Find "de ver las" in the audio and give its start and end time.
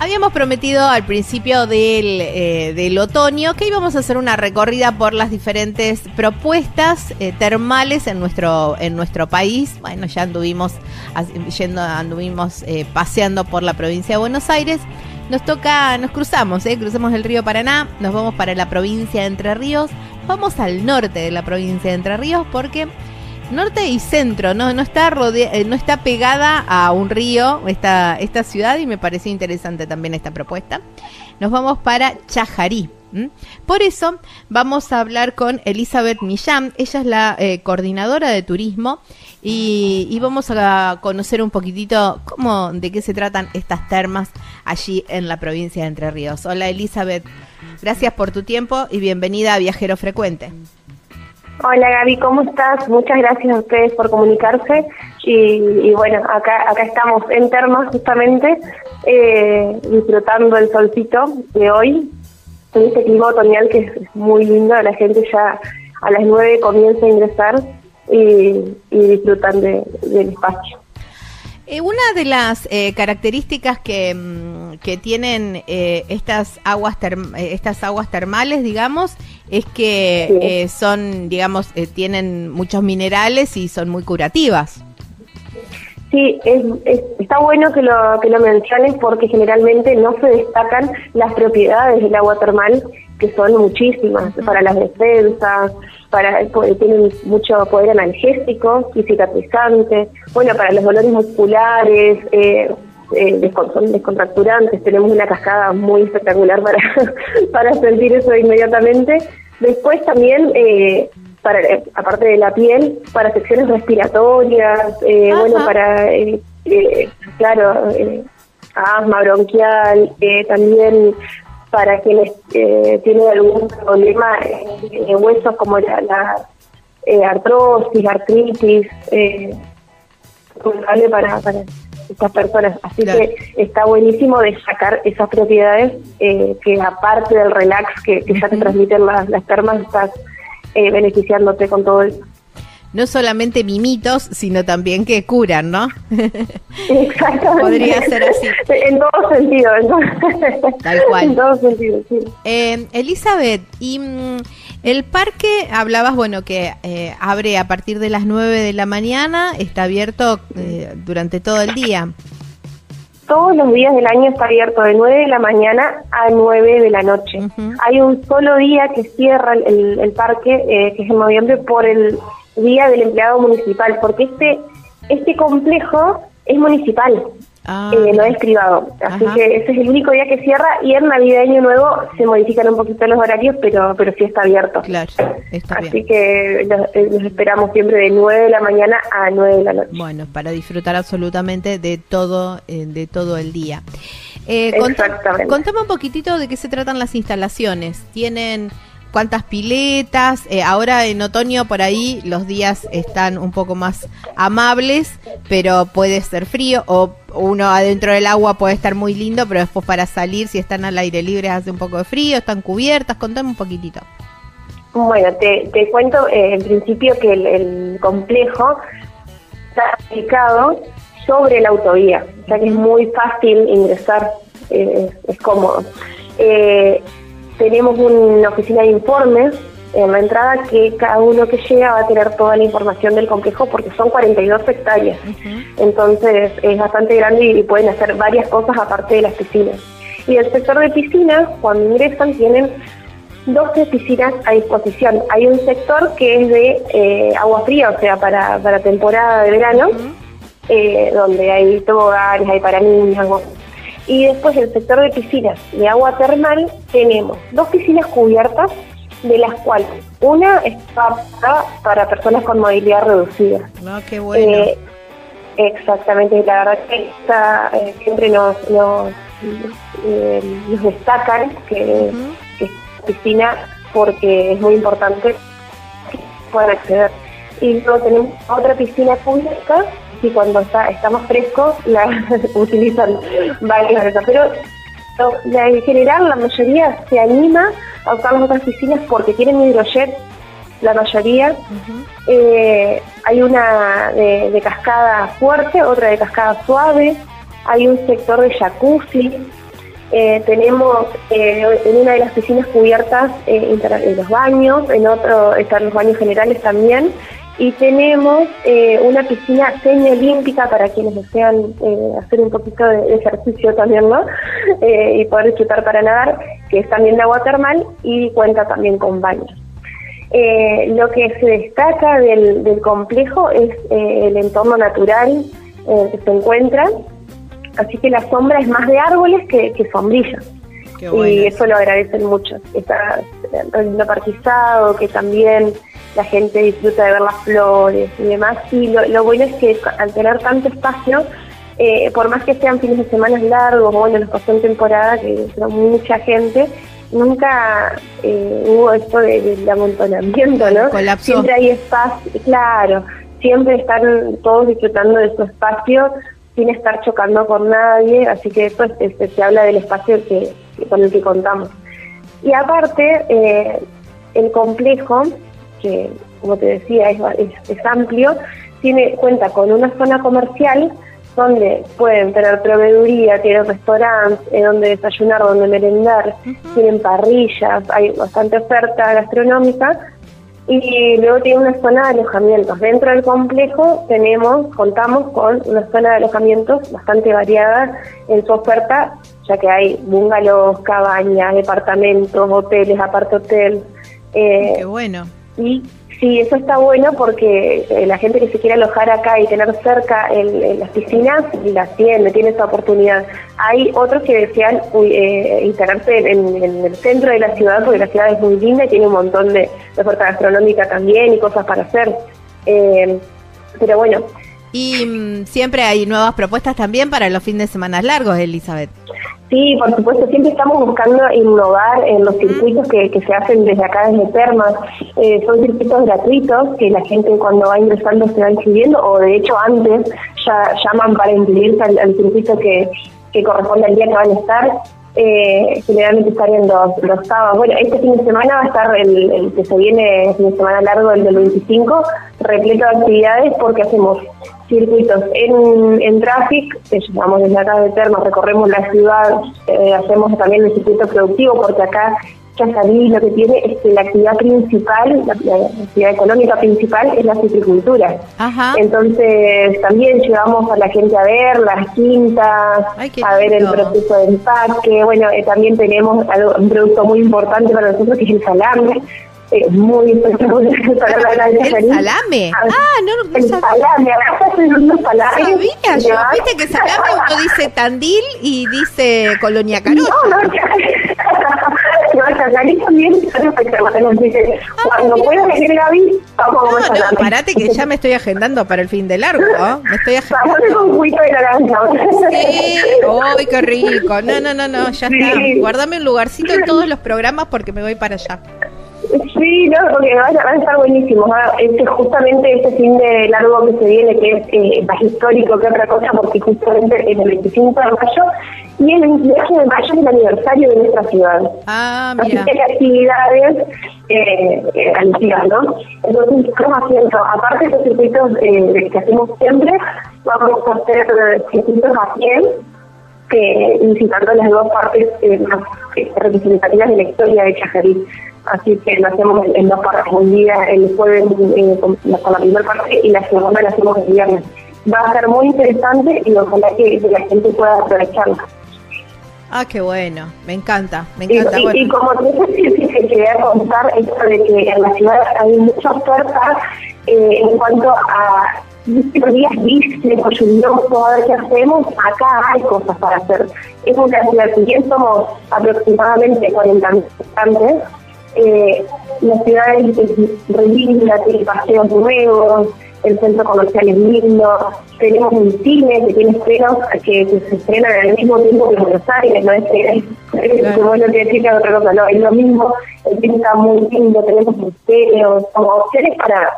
337.06-337.36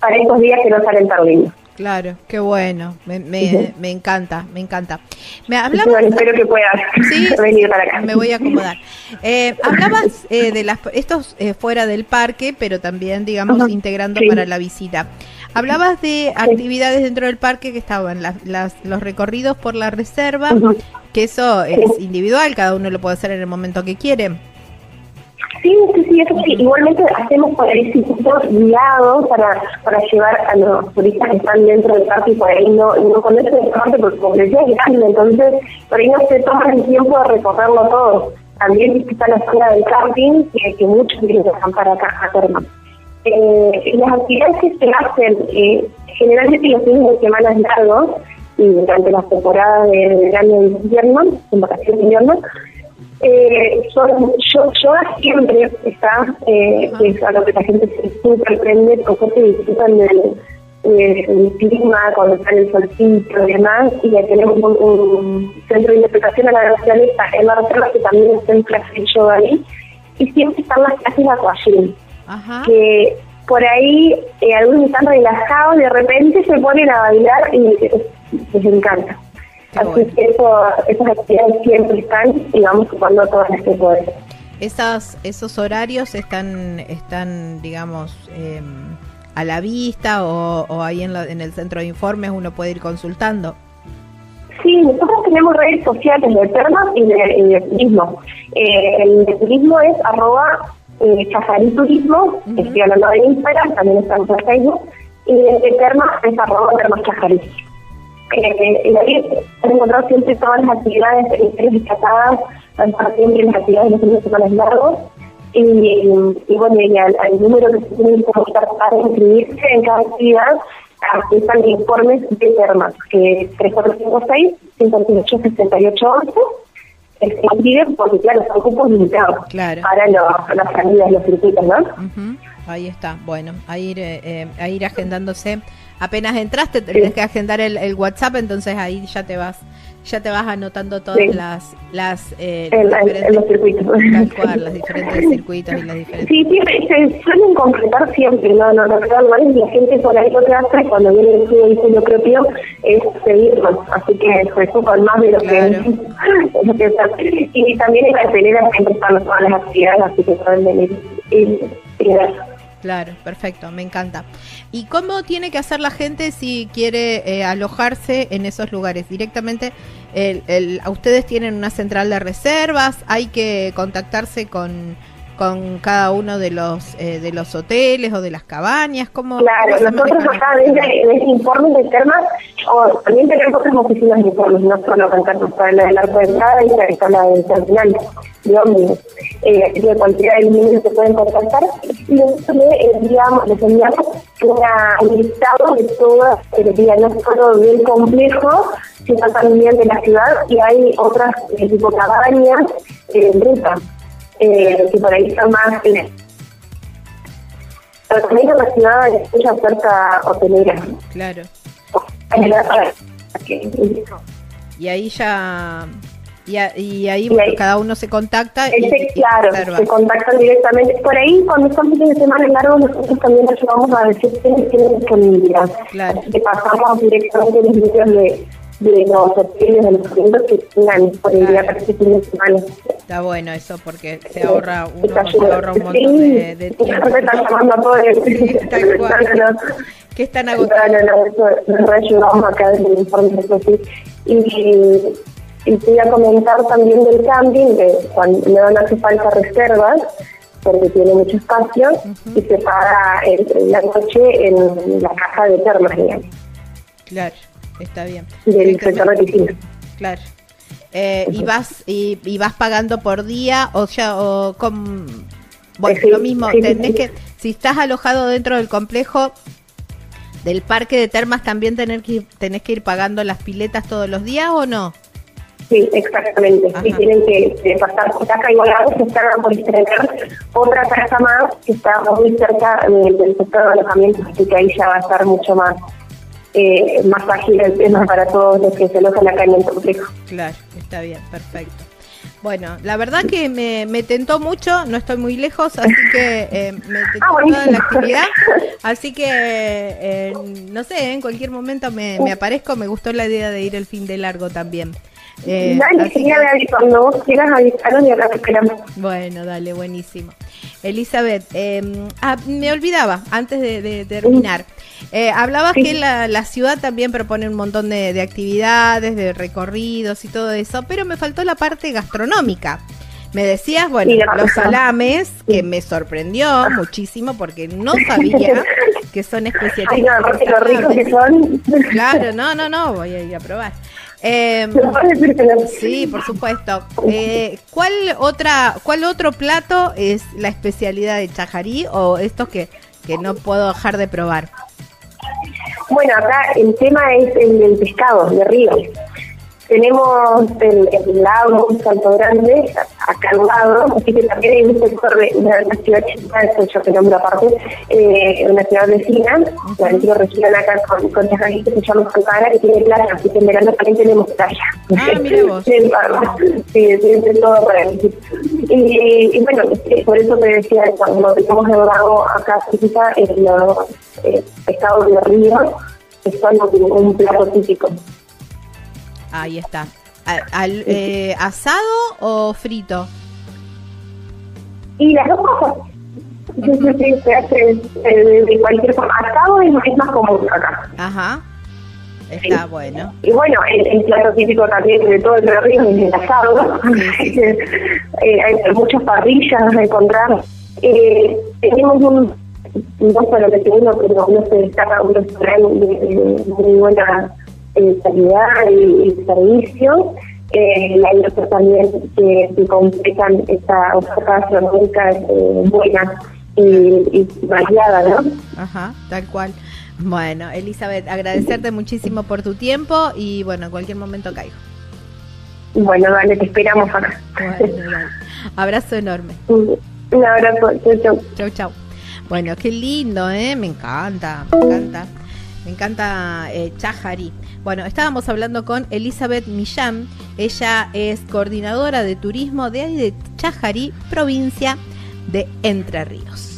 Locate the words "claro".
1.78-2.16, 128.20-128.44, 129.46-129.82, 162.80-163.16, 179.38-179.90, 211.12-211.42, 219.12-219.76, 225.90-226.20, 257.04-257.34, 259.96-260.20, 290.26-290.56, 331.90-332.32